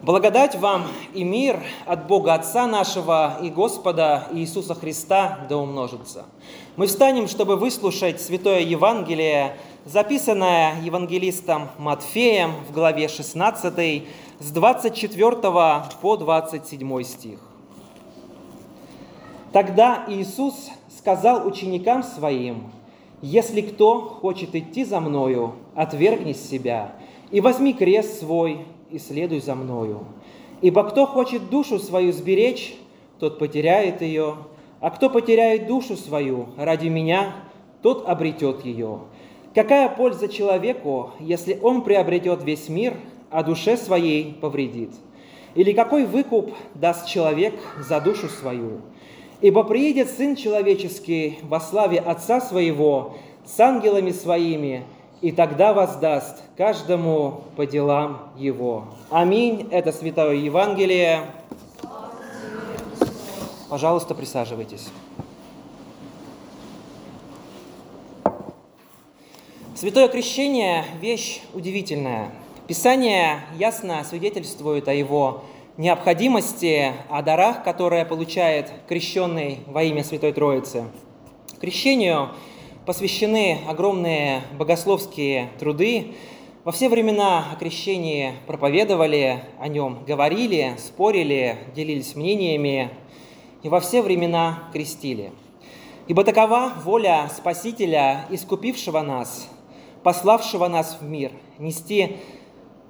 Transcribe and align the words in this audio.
Благодать 0.00 0.54
вам 0.54 0.84
и 1.12 1.24
мир 1.24 1.60
от 1.84 2.06
Бога 2.06 2.34
Отца 2.34 2.68
нашего 2.68 3.38
и 3.42 3.50
Господа 3.50 4.28
Иисуса 4.30 4.76
Христа 4.76 5.40
да 5.48 5.56
умножится. 5.56 6.26
Мы 6.76 6.86
встанем, 6.86 7.26
чтобы 7.26 7.56
выслушать 7.56 8.20
Святое 8.20 8.60
Евангелие, 8.60 9.56
записанное 9.84 10.80
евангелистом 10.82 11.66
Матфеем 11.78 12.52
в 12.68 12.72
главе 12.72 13.08
16 13.08 14.04
с 14.38 14.50
24 14.52 15.36
по 16.00 16.16
27 16.16 17.02
стих. 17.02 17.40
Тогда 19.52 20.04
Иисус 20.06 20.54
сказал 20.96 21.44
ученикам 21.44 22.04
Своим, 22.04 22.70
«Если 23.20 23.62
кто 23.62 24.00
хочет 24.00 24.54
идти 24.54 24.84
за 24.84 25.00
Мною, 25.00 25.54
отвергни 25.74 26.34
себя 26.34 26.92
и 27.32 27.40
возьми 27.40 27.72
крест 27.72 28.20
свой 28.20 28.64
и 28.90 28.98
следуй 28.98 29.40
за 29.40 29.54
Мною. 29.54 30.04
Ибо 30.60 30.84
кто 30.84 31.06
хочет 31.06 31.50
душу 31.50 31.78
свою 31.78 32.12
сберечь, 32.12 32.76
тот 33.18 33.38
потеряет 33.38 34.02
ее, 34.02 34.36
а 34.80 34.90
кто 34.90 35.10
потеряет 35.10 35.66
душу 35.66 35.96
свою 35.96 36.46
ради 36.56 36.88
Меня, 36.88 37.34
тот 37.82 38.08
обретет 38.08 38.64
ее. 38.64 39.00
Какая 39.54 39.88
польза 39.88 40.28
человеку, 40.28 41.10
если 41.20 41.58
он 41.62 41.82
приобретет 41.82 42.44
весь 42.44 42.68
мир, 42.68 42.94
а 43.30 43.42
душе 43.42 43.76
своей 43.76 44.34
повредит? 44.34 44.90
Или 45.54 45.72
какой 45.72 46.04
выкуп 46.04 46.52
даст 46.74 47.06
человек 47.06 47.54
за 47.78 48.00
душу 48.00 48.28
свою? 48.28 48.80
Ибо 49.40 49.64
приедет 49.64 50.10
Сын 50.10 50.34
Человеческий 50.36 51.38
во 51.42 51.60
славе 51.60 51.98
Отца 51.98 52.40
Своего 52.40 53.16
с 53.44 53.58
ангелами 53.60 54.10
Своими, 54.10 54.84
и 55.20 55.32
тогда 55.32 55.72
воздаст 55.72 56.42
каждому 56.56 57.42
по 57.56 57.66
делам 57.66 58.30
его. 58.36 58.84
Аминь. 59.10 59.68
Это 59.70 59.92
Святое 59.92 60.34
Евангелие. 60.34 61.22
Пожалуйста, 63.68 64.14
присаживайтесь. 64.14 64.88
Святое 69.74 70.08
крещение– 70.08 70.84
вещь 71.00 71.40
удивительная. 71.54 72.30
Писание 72.66 73.40
ясно 73.56 74.02
свидетельствует 74.04 74.88
о 74.88 74.92
его 74.92 75.44
необходимости, 75.76 76.92
о 77.08 77.22
дарах, 77.22 77.62
которые 77.62 78.04
получает 78.04 78.72
крещенный 78.88 79.60
во 79.66 79.84
имя 79.84 80.02
Святой 80.02 80.32
Троицы. 80.32 80.84
Крещению 81.60 82.30
посвящены 82.88 83.58
огромные 83.68 84.40
богословские 84.54 85.50
труды. 85.58 86.14
Во 86.64 86.72
все 86.72 86.88
времена 86.88 87.44
о 87.52 87.56
крещении 87.56 88.32
проповедовали, 88.46 89.44
о 89.60 89.68
нем 89.68 90.04
говорили, 90.06 90.74
спорили, 90.78 91.58
делились 91.74 92.16
мнениями 92.16 92.88
и 93.62 93.68
во 93.68 93.80
все 93.80 94.00
времена 94.00 94.70
крестили. 94.72 95.32
Ибо 96.06 96.24
такова 96.24 96.72
воля 96.82 97.28
Спасителя, 97.36 98.24
искупившего 98.30 99.02
нас, 99.02 99.50
пославшего 100.02 100.66
нас 100.66 100.96
в 100.98 101.04
мир, 101.04 101.32
нести 101.58 102.16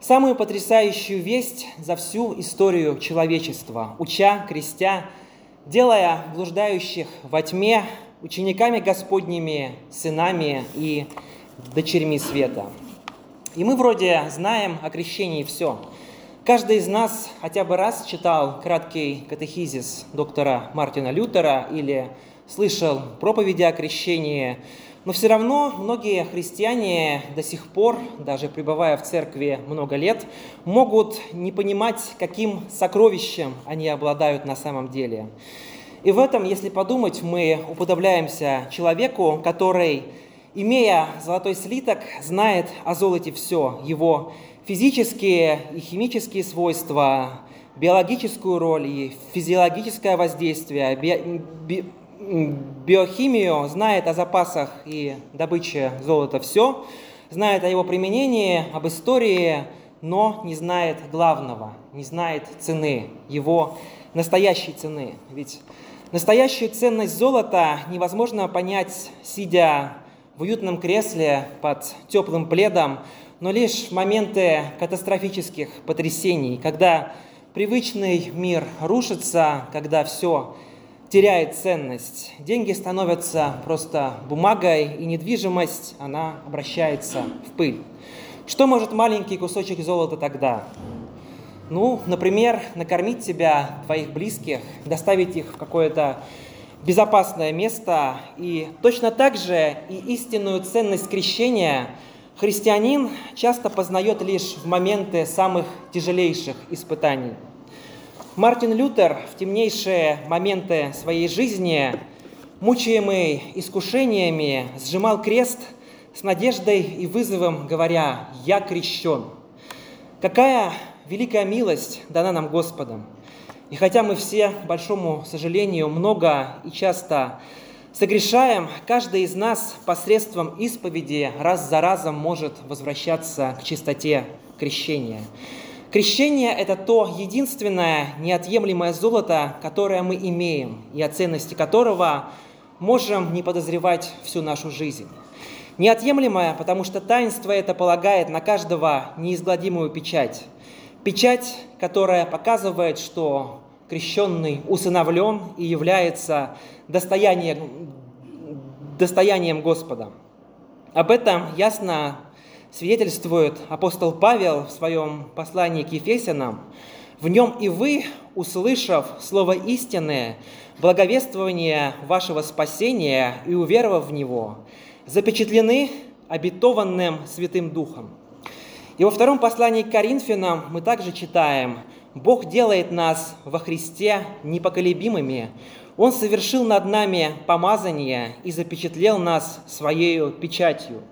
самую 0.01 0.37
потрясающую 0.37 1.21
весть 1.21 1.67
за 1.77 1.97
всю 1.97 2.39
историю 2.39 3.01
человечества, 3.01 3.97
уча, 3.99 4.47
крестя, 4.49 5.07
делая 5.67 6.23
блуждающих 6.37 7.09
во 7.25 7.43
тьме 7.43 7.83
учениками 8.23 8.81
Господними, 8.81 9.77
сынами 9.91 10.65
и 10.75 11.07
дочерьми 11.75 12.19
света. 12.19 12.67
И 13.55 13.65
мы 13.65 13.77
вроде 13.77 14.25
знаем 14.31 14.79
о 14.83 14.91
крещении 14.91 15.45
все. 15.45 15.79
Каждый 16.45 16.79
из 16.79 16.89
нас 16.89 17.31
хотя 17.41 17.65
бы 17.65 17.77
раз 17.77 18.07
читал 18.07 18.61
краткий 18.61 19.25
катехизис 19.29 20.07
доктора 20.13 20.71
Мартина 20.75 21.11
Лютера 21.11 21.69
или 21.71 22.09
слышал 22.49 23.01
проповеди 23.21 23.63
о 23.63 23.73
крещении, 23.73 24.59
но 25.05 25.13
все 25.13 25.29
равно 25.29 25.73
многие 25.79 26.25
христиане 26.25 27.23
до 27.37 27.43
сих 27.43 27.69
пор, 27.69 27.99
даже 28.19 28.49
пребывая 28.49 28.97
в 28.97 29.03
церкви 29.03 29.61
много 29.67 29.97
лет, 29.97 30.27
могут 30.65 31.21
не 31.33 31.53
понимать, 31.53 32.01
каким 32.19 32.65
сокровищем 32.71 33.55
они 33.65 33.89
обладают 33.89 34.45
на 34.45 34.57
самом 34.57 34.89
деле. 34.89 35.29
И 36.05 36.13
в 36.13 36.19
этом, 36.19 36.45
если 36.45 36.69
подумать, 36.69 37.23
мы 37.23 37.65
уподобляемся 37.69 38.69
человеку, 38.71 39.41
который, 39.43 40.05
имея 40.55 41.09
золотой 41.25 41.55
слиток, 41.55 41.99
знает 42.23 42.67
о 42.85 42.95
золоте 42.95 43.33
все, 43.33 43.81
его 43.85 44.33
физические 44.65 45.61
и 45.75 45.81
химические 45.81 46.45
свойства, 46.45 47.41
биологическую 47.77 48.59
роль 48.59 48.87
и 48.87 49.17
физиологическое 49.33 50.17
воздействие, 50.17 50.95
би, 50.95 51.43
би, 51.67 51.85
биохимию, 52.87 53.69
знает 53.69 54.07
о 54.07 54.15
запасах 54.15 54.71
и 54.85 55.17
добыче 55.33 55.93
золота 56.05 56.39
все, 56.39 56.85
знает 57.31 57.65
о 57.65 57.69
его 57.69 57.83
применении, 57.83 58.65
об 58.73 58.87
истории, 58.87 59.65
но 60.01 60.43
не 60.45 60.55
знает 60.55 60.99
главного, 61.11 61.73
не 61.93 62.05
знает 62.05 62.45
цены, 62.61 63.09
его 63.29 63.79
настоящей 64.19 64.73
цены. 64.73 65.15
Ведь 65.33 65.61
Настоящую 66.11 66.71
ценность 66.71 67.19
золота 67.19 67.81
невозможно 67.91 68.49
понять, 68.49 69.11
сидя 69.23 69.93
в 70.39 70.43
уютном 70.43 70.81
кресле 70.81 71.49
под 71.61 71.85
теплым 72.09 72.49
пледом, 72.49 73.01
но 73.41 73.51
лишь 73.51 73.89
в 73.89 73.93
моменты 73.93 74.63
катастрофических 74.79 75.69
потрясений, 75.85 76.57
когда 76.57 77.13
привычный 77.53 78.31
мир 78.33 78.65
рушится, 78.81 79.67
когда 79.71 80.03
все 80.03 80.57
теряет 81.11 81.55
ценность. 81.55 82.33
Деньги 82.39 82.73
становятся 82.73 83.61
просто 83.67 84.15
бумагой, 84.31 84.97
и 84.97 85.05
недвижимость, 85.05 85.95
она 85.99 86.37
обращается 86.47 87.25
в 87.47 87.51
пыль. 87.53 87.83
Что 88.47 88.67
может 88.67 88.93
маленький 88.93 89.37
кусочек 89.37 89.81
золота 89.81 90.17
тогда? 90.17 90.65
Ну, 91.71 92.01
например, 92.07 92.63
накормить 92.77 93.21
тебя, 93.21 93.83
твоих 93.85 94.11
близких, 94.11 94.61
доставить 94.87 95.37
их 95.37 95.47
в 95.53 95.57
какое-то 95.59 96.17
безопасное 96.87 97.53
место. 97.53 98.17
И 98.39 98.69
точно 98.81 99.11
так 99.11 99.37
же 99.37 99.77
и 99.91 99.97
истинную 100.15 100.63
ценность 100.63 101.09
крещения 101.11 101.91
христианин 102.39 103.11
часто 103.35 103.69
познает 103.69 104.23
лишь 104.23 104.55
в 104.55 104.67
моменты 104.67 105.27
самых 105.27 105.67
тяжелейших 105.93 106.57
испытаний. 106.71 107.35
Мартин 108.37 108.73
Лютер 108.73 109.19
в 109.35 109.37
темнейшие 109.37 110.21
моменты 110.29 110.95
своей 110.95 111.29
жизни, 111.29 111.93
мучаемый 112.61 113.43
искушениями, 113.57 114.69
сжимал 114.83 115.21
крест 115.21 115.59
с 116.15 116.23
надеждой 116.23 116.81
и 116.81 117.07
вызовом, 117.07 117.67
говоря 117.67 118.29
«Я 118.47 118.61
крещен». 118.61 119.25
Какая 120.23 120.73
великая 121.09 121.45
милость 121.45 122.03
дана 122.11 122.33
нам 122.33 122.49
Господом. 122.49 123.07
И 123.71 123.77
хотя 123.77 124.03
мы 124.03 124.15
все, 124.15 124.51
к 124.51 124.67
большому 124.67 125.25
сожалению, 125.27 125.89
много 125.89 126.57
и 126.65 126.71
часто 126.71 127.41
согрешаем, 127.93 128.69
каждый 128.87 129.23
из 129.23 129.35
нас 129.35 129.75
посредством 129.87 130.57
исповеди 130.59 131.33
раз 131.39 131.69
за 131.69 131.81
разом 131.81 132.15
может 132.15 132.53
возвращаться 132.67 133.57
к 133.59 133.65
чистоте 133.65 134.25
крещения. 134.59 135.23
Крещение– 135.91 136.53
это 136.59 136.77
то 136.77 137.17
единственное 137.19 138.09
неотъемлемое 138.19 138.93
золото, 138.93 139.57
которое 139.63 140.03
мы 140.03 140.17
имеем, 140.17 140.83
и 140.93 141.01
о 141.01 141.09
ценности 141.09 141.55
которого 141.55 142.27
можем 142.79 143.33
не 143.33 143.43
подозревать 143.43 144.13
всю 144.23 144.43
нашу 144.43 144.71
жизнь. 144.71 145.09
Неотъемлемое, 145.79 146.55
потому 146.55 146.85
что 146.85 147.01
таинство 147.01 147.53
это 147.53 147.73
полагает 147.73 148.29
на 148.29 148.41
каждого 148.43 149.13
неизгладимую 149.17 149.89
печать– 149.89 150.45
Печать, 151.09 151.57
которая 151.81 152.27
показывает, 152.27 152.99
что 152.99 153.63
крещенный 153.89 154.61
усыновлен 154.69 155.41
и 155.57 155.65
является 155.65 156.59
достоянием, 156.87 157.91
достоянием 158.99 159.63
Господа. 159.63 160.11
Об 160.93 161.11
этом 161.11 161.57
ясно 161.57 162.19
свидетельствует 162.71 163.55
апостол 163.71 164.13
Павел 164.13 164.65
в 164.65 164.71
своем 164.71 165.31
послании 165.35 165.83
к 165.83 165.93
Ефесянам. 165.93 166.61
В 167.23 167.29
нем 167.29 167.53
и 167.59 167.71
вы, 167.71 168.05
услышав 168.35 169.07
слово 169.19 169.53
истины, 169.53 170.37
благовествование 170.79 171.95
вашего 172.07 172.43
спасения 172.43 173.37
и 173.47 173.55
уверовав 173.55 174.09
в 174.09 174.13
него, 174.13 174.59
запечатлены 175.07 175.91
обетованным 176.29 177.21
Святым 177.27 177.71
Духом, 177.71 178.11
и 178.99 179.05
во 179.05 179.11
втором 179.13 179.39
послании 179.39 179.83
к 179.83 179.91
Коринфянам 179.93 180.65
мы 180.71 180.81
также 180.81 181.13
читаем, 181.13 181.79
«Бог 182.15 182.47
делает 182.47 182.91
нас 182.91 183.37
во 183.45 183.61
Христе 183.61 184.27
непоколебимыми. 184.43 185.51
Он 185.97 186.13
совершил 186.13 186.65
над 186.65 186.85
нами 186.85 187.33
помазание 187.47 188.35
и 188.43 188.51
запечатлел 188.51 189.19
нас 189.19 189.61
Своею 189.69 190.33
печатью. 190.33 191.03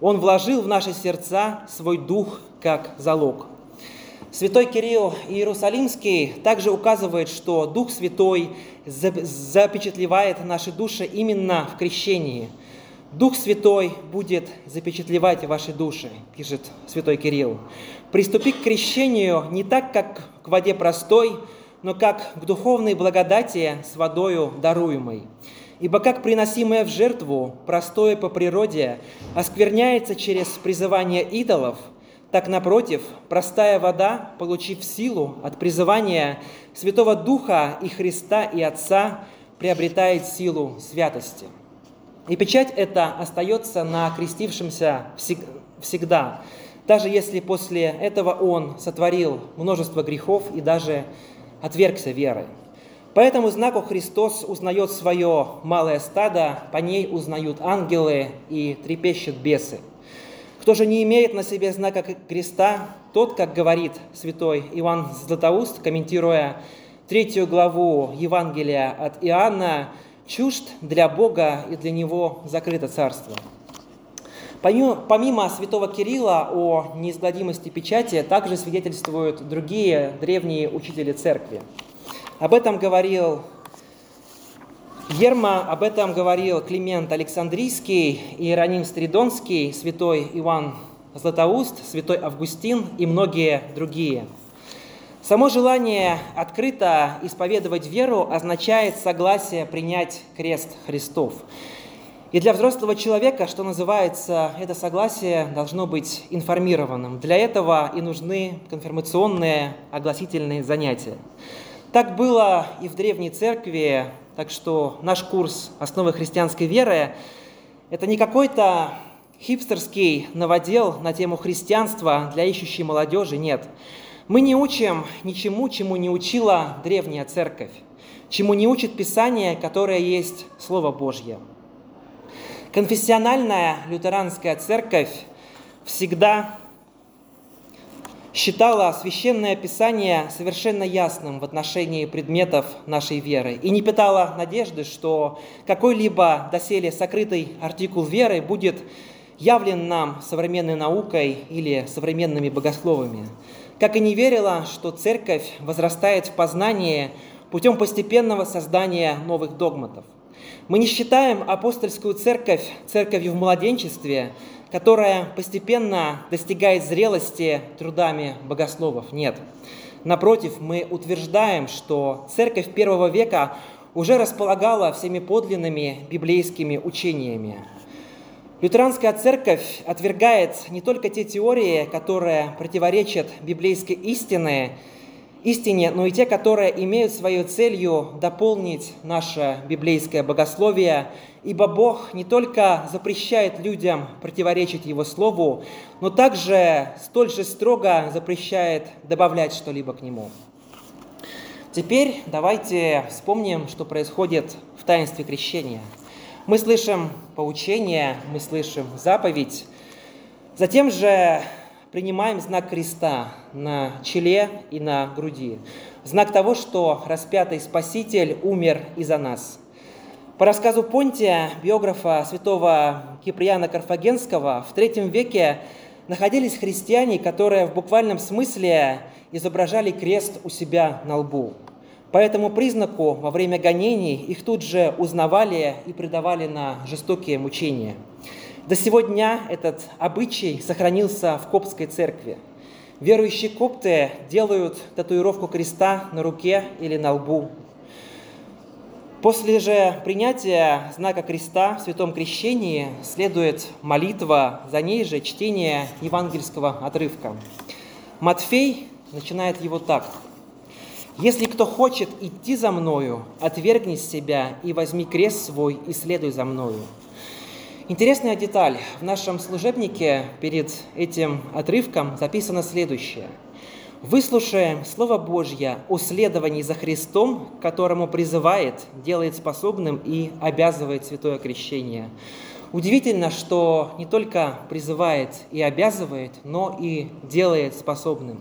Он 0.00 0.18
вложил 0.18 0.62
в 0.62 0.66
наши 0.66 0.94
сердца 0.94 1.60
свой 1.68 1.98
дух 1.98 2.40
как 2.62 2.94
залог». 2.96 3.46
Святой 4.32 4.66
Кирилл 4.66 5.14
Иерусалимский 5.28 6.34
также 6.42 6.70
указывает, 6.70 7.28
что 7.28 7.66
Дух 7.66 7.90
Святой 7.90 8.50
запечатлевает 8.84 10.44
наши 10.44 10.72
души 10.72 11.04
именно 11.04 11.68
в 11.72 11.78
крещении. 11.78 12.48
Дух 13.16 13.34
Святой 13.34 13.94
будет 14.12 14.46
запечатлевать 14.66 15.42
ваши 15.46 15.72
души, 15.72 16.10
пишет 16.36 16.60
Святой 16.86 17.16
Кирилл. 17.16 17.58
Приступи 18.12 18.52
к 18.52 18.62
крещению 18.62 19.46
не 19.50 19.64
так, 19.64 19.90
как 19.90 20.20
к 20.42 20.48
воде 20.48 20.74
простой, 20.74 21.32
но 21.82 21.94
как 21.94 22.34
к 22.34 22.44
духовной 22.44 22.92
благодати 22.92 23.78
с 23.90 23.96
водою 23.96 24.52
даруемой. 24.60 25.22
Ибо 25.80 26.00
как 26.00 26.22
приносимое 26.22 26.84
в 26.84 26.88
жертву, 26.88 27.56
простое 27.64 28.16
по 28.16 28.28
природе, 28.28 28.98
оскверняется 29.34 30.14
через 30.14 30.48
призывание 30.48 31.22
идолов– 31.22 31.78
так, 32.32 32.48
напротив, 32.48 33.02
простая 33.28 33.78
вода, 33.78 34.32
получив 34.38 34.84
силу 34.84 35.36
от 35.42 35.58
призывания 35.58 36.40
Святого 36.74 37.14
Духа 37.14 37.78
и 37.80 37.88
Христа 37.88 38.44
и 38.44 38.60
Отца, 38.60 39.20
приобретает 39.58 40.26
силу 40.26 40.76
святости. 40.80 41.46
И 42.28 42.36
печать 42.36 42.72
эта 42.76 43.14
остается 43.18 43.84
на 43.84 44.10
крестившемся 44.10 45.06
всегда, 45.80 46.42
даже 46.86 47.08
если 47.08 47.40
после 47.40 47.84
этого 47.84 48.30
он 48.30 48.78
сотворил 48.78 49.40
множество 49.56 50.02
грехов 50.02 50.44
и 50.54 50.60
даже 50.60 51.04
отвергся 51.62 52.10
верой. 52.10 52.46
По 53.14 53.20
этому 53.20 53.50
знаку 53.50 53.80
Христос 53.80 54.44
узнает 54.46 54.90
свое 54.90 55.46
малое 55.62 56.00
стадо, 56.00 56.58
по 56.72 56.78
ней 56.78 57.08
узнают 57.10 57.58
ангелы 57.60 58.28
и 58.50 58.76
трепещут 58.82 59.36
бесы– 59.36 59.80
кто 60.66 60.74
же 60.74 60.84
не 60.84 61.04
имеет 61.04 61.32
на 61.32 61.44
себе 61.44 61.72
знака 61.72 62.02
креста, 62.02 62.88
тот, 63.12 63.36
как 63.36 63.54
говорит 63.54 63.92
святой 64.12 64.64
Иоанн 64.72 65.12
Златоуст, 65.12 65.80
комментируя 65.80 66.56
третью 67.06 67.46
главу 67.46 68.12
Евангелия 68.18 68.90
от 68.90 69.22
Иоанна, 69.22 69.90
чужд 70.26 70.64
для 70.80 71.08
Бога 71.08 71.64
и 71.70 71.76
для 71.76 71.90
Него 71.90 72.42
закрыто 72.46 72.88
царство. 72.88 73.34
Помимо, 74.62 75.48
святого 75.48 75.86
Кирилла 75.86 76.50
о 76.52 76.94
неизгладимости 76.96 77.68
печати, 77.68 78.24
также 78.28 78.56
свидетельствуют 78.56 79.48
другие 79.48 80.14
древние 80.20 80.68
учители 80.68 81.12
церкви. 81.12 81.62
Об 82.38 82.52
этом 82.54 82.78
говорил 82.78 83.42
Ерма 85.08 85.60
об 85.60 85.84
этом 85.84 86.12
говорил 86.12 86.60
Климент 86.60 87.12
Александрийский, 87.12 88.20
Иероним 88.38 88.84
Стридонский, 88.84 89.72
святой 89.72 90.28
Иван 90.34 90.74
Златоуст, 91.14 91.88
святой 91.88 92.16
Августин 92.16 92.86
и 92.98 93.06
многие 93.06 93.62
другие. 93.76 94.26
Само 95.26 95.48
желание 95.48 96.20
открыто 96.36 97.18
исповедовать 97.20 97.88
веру 97.88 98.28
означает 98.30 98.94
согласие 98.94 99.66
принять 99.66 100.22
крест 100.36 100.76
Христов. 100.86 101.32
И 102.30 102.38
для 102.38 102.52
взрослого 102.52 102.94
человека, 102.94 103.48
что 103.48 103.64
называется, 103.64 104.52
это 104.60 104.72
согласие 104.72 105.46
должно 105.46 105.88
быть 105.88 106.26
информированным. 106.30 107.18
Для 107.18 107.36
этого 107.38 107.90
и 107.92 108.02
нужны 108.02 108.60
конфирмационные 108.70 109.76
огласительные 109.90 110.62
занятия. 110.62 111.18
Так 111.90 112.14
было 112.14 112.68
и 112.80 112.86
в 112.86 112.94
Древней 112.94 113.30
Церкви, 113.30 114.04
так 114.36 114.48
что 114.48 115.00
наш 115.02 115.24
курс 115.24 115.72
«Основы 115.80 116.12
христианской 116.12 116.68
веры»– 116.68 117.16
это 117.90 118.06
не 118.06 118.16
какой-то 118.16 118.90
хипстерский 119.40 120.28
новодел 120.34 121.00
на 121.00 121.12
тему 121.12 121.36
христианства 121.36 122.30
для 122.32 122.44
ищущей 122.44 122.84
молодежи, 122.84 123.38
нет. 123.38 123.68
Мы 124.28 124.40
не 124.40 124.56
учим 124.56 125.06
ничему, 125.22 125.68
чему 125.68 125.94
не 125.94 126.10
учила 126.10 126.78
древняя 126.82 127.24
церковь, 127.24 127.70
чему 128.28 128.54
не 128.54 128.66
учит 128.66 128.96
Писание, 128.96 129.54
которое 129.54 130.00
есть 130.00 130.46
Слово 130.58 130.90
Божье. 130.90 131.38
Конфессиональная 132.72 133.76
лютеранская 133.88 134.56
церковь 134.56 135.10
всегда 135.84 136.58
считала 138.34 138.92
священное 139.00 139.54
писание 139.54 140.28
совершенно 140.36 140.82
ясным 140.82 141.38
в 141.38 141.44
отношении 141.44 142.04
предметов 142.04 142.66
нашей 142.84 143.20
веры 143.20 143.60
и 143.62 143.70
не 143.70 143.80
питала 143.80 144.34
надежды, 144.36 144.82
что 144.82 145.38
какой-либо 145.68 146.48
доселе 146.50 146.90
сокрытый 146.90 147.52
артикул 147.62 148.02
веры 148.02 148.42
будет 148.42 148.82
явлен 149.38 149.86
нам 149.86 150.20
современной 150.20 150.74
наукой 150.74 151.38
или 151.48 151.86
современными 151.86 152.48
богословами. 152.48 153.28
Как 153.78 153.94
и 153.94 154.00
не 154.00 154.14
верила, 154.14 154.64
что 154.64 154.90
церковь 154.90 155.52
возрастает 155.60 156.28
в 156.28 156.32
познании 156.32 157.10
путем 157.50 157.76
постепенного 157.76 158.44
создания 158.44 159.18
новых 159.26 159.58
догматов. 159.58 160.04
Мы 160.68 160.78
не 160.78 160.86
считаем 160.86 161.44
апостольскую 161.46 162.14
церковь 162.14 162.62
церковью 162.86 163.32
в 163.32 163.36
младенчестве, 163.36 164.32
которая 164.72 165.26
постепенно 165.36 166.22
достигает 166.30 166.84
зрелости 166.84 167.60
трудами 167.78 168.36
богословов. 168.48 169.12
Нет. 169.12 169.36
Напротив, 170.04 170.54
мы 170.58 170.86
утверждаем, 170.88 171.68
что 171.68 172.26
церковь 172.34 172.72
первого 172.72 173.08
века 173.08 173.58
уже 173.92 174.16
располагала 174.16 174.92
всеми 174.94 175.18
подлинными 175.18 176.06
библейскими 176.10 176.78
учениями. 176.78 177.56
Лютеранская 178.62 179.12
церковь 179.12 179.82
отвергает 179.84 180.70
не 180.70 180.80
только 180.80 181.10
те 181.10 181.24
теории, 181.24 181.84
которые 181.84 182.54
противоречат 182.56 183.26
библейской 183.42 183.92
истине, 183.92 184.78
истине, 185.44 185.90
но 185.90 186.06
и 186.06 186.10
те, 186.10 186.24
которые 186.24 186.72
имеют 186.84 187.12
своей 187.12 187.44
целью 187.44 188.12
дополнить 188.18 188.94
наше 189.02 189.60
библейское 189.68 190.22
богословие, 190.22 191.08
ибо 191.44 191.66
Бог 191.66 192.14
не 192.14 192.24
только 192.24 192.88
запрещает 192.90 193.60
людям 193.60 194.08
противоречить 194.22 194.86
Его 194.86 195.04
Слову, 195.04 195.64
но 196.00 196.08
также 196.08 196.94
столь 197.04 197.30
же 197.30 197.44
строго 197.44 198.10
запрещает 198.10 198.86
добавлять 199.02 199.52
что-либо 199.52 199.92
к 199.92 200.00
Нему. 200.00 200.30
Теперь 201.72 202.22
давайте 202.24 203.04
вспомним, 203.10 203.68
что 203.68 203.84
происходит 203.84 204.56
в 204.78 204.84
таинстве 204.84 205.24
крещения. 205.24 205.82
Мы 206.46 206.58
слышим 206.58 207.10
поучение, 207.34 208.18
мы 208.32 208.38
слышим 208.38 208.86
заповедь, 208.96 209.66
затем 210.56 210.92
же 210.92 211.42
принимаем 211.90 212.40
знак 212.40 212.68
креста 212.68 213.30
на 213.52 213.94
челе 214.04 214.48
и 214.70 214.78
на 214.78 215.08
груди. 215.08 215.58
Знак 216.04 216.30
того, 216.30 216.54
что 216.54 217.02
распятый 217.08 217.58
Спаситель 217.58 218.38
умер 218.44 218.84
и 218.96 219.02
за 219.02 219.18
нас. 219.18 219.58
По 220.38 220.46
рассказу 220.46 220.84
Понтия, 220.84 221.50
биографа 221.64 222.24
святого 222.30 223.18
Киприана 223.24 223.66
Карфагенского, 223.66 224.64
в 224.70 224.78
III 224.78 225.08
веке 225.08 225.58
находились 226.06 226.58
христиане, 226.58 227.18
которые 227.18 227.66
в 227.66 227.74
буквальном 227.74 228.20
смысле 228.20 229.00
изображали 229.32 229.90
крест 229.90 230.38
у 230.44 230.48
себя 230.48 231.02
на 231.06 231.16
лбу. 231.16 231.54
По 232.12 232.18
этому 232.18 232.50
признаку 232.50 233.14
во 233.14 233.30
время 233.30 233.58
гонений 233.58 234.16
их 234.16 234.44
тут 234.44 234.62
же 234.62 234.94
узнавали 234.98 235.76
и 235.86 235.92
предавали 235.92 236.46
на 236.46 236.76
жестокие 236.86 237.38
мучения– 237.38 237.94
до 238.66 238.74
сего 238.74 239.00
дня 239.00 239.42
этот 239.48 239.82
обычай 240.00 240.60
сохранился 240.60 241.38
в 241.38 241.48
Коптской 241.50 241.86
церкви. 241.86 242.36
Верующие 242.98 243.48
копты 243.48 244.10
делают 244.28 244.76
татуировку 244.96 245.46
креста 245.46 246.06
на 246.10 246.24
руке 246.24 246.64
или 246.80 246.96
на 246.96 247.12
лбу. 247.12 247.48
После 249.22 249.60
же 249.60 250.00
принятия 250.04 250.92
знака 250.96 251.22
креста 251.22 251.76
в 251.76 251.82
святом 251.82 252.12
крещении 252.12 252.88
следует 253.04 253.64
молитва, 253.82 254.62
за 254.68 254.82
ней 254.82 255.04
же 255.04 255.20
чтение 255.20 255.86
евангельского 256.00 256.84
отрывка. 256.84 257.36
Матфей 258.18 258.88
начинает 259.12 259.62
его 259.62 259.78
так. 259.78 260.10
«Если 261.18 261.46
кто 261.46 261.64
хочет 261.64 262.10
идти 262.20 262.56
за 262.56 262.70
мною, 262.70 263.24
отвергни 263.40 263.96
себя 263.96 264.58
и 264.62 264.74
возьми 264.74 265.06
крест 265.06 265.46
свой 265.46 265.78
и 265.86 265.94
следуй 265.94 266.30
за 266.30 266.44
мною. 266.44 266.80
Интересная 267.88 268.36
деталь. 268.36 268.76
В 269.00 269.02
нашем 269.02 269.38
служебнике 269.38 270.26
перед 270.40 270.70
этим 270.94 271.40
отрывком 271.54 272.18
записано 272.18 272.62
следующее. 272.62 273.28
Выслушаем 274.02 274.84
Слово 274.84 275.16
Божье 275.16 275.78
о 275.88 275.96
следовании 275.96 276.62
за 276.62 276.74
Христом, 276.74 277.48
которому 277.62 278.08
призывает, 278.08 278.74
делает 279.02 279.36
способным 279.36 280.02
и 280.04 280.32
обязывает 280.40 281.06
святое 281.06 281.38
крещение. 281.38 282.10
Удивительно, 282.72 283.30
что 283.30 283.94
не 283.98 284.04
только 284.04 284.58
призывает 284.68 285.30
и 285.50 285.62
обязывает, 285.62 286.32
но 286.44 286.76
и 286.78 287.08
делает 287.22 287.74
способным. 287.74 288.40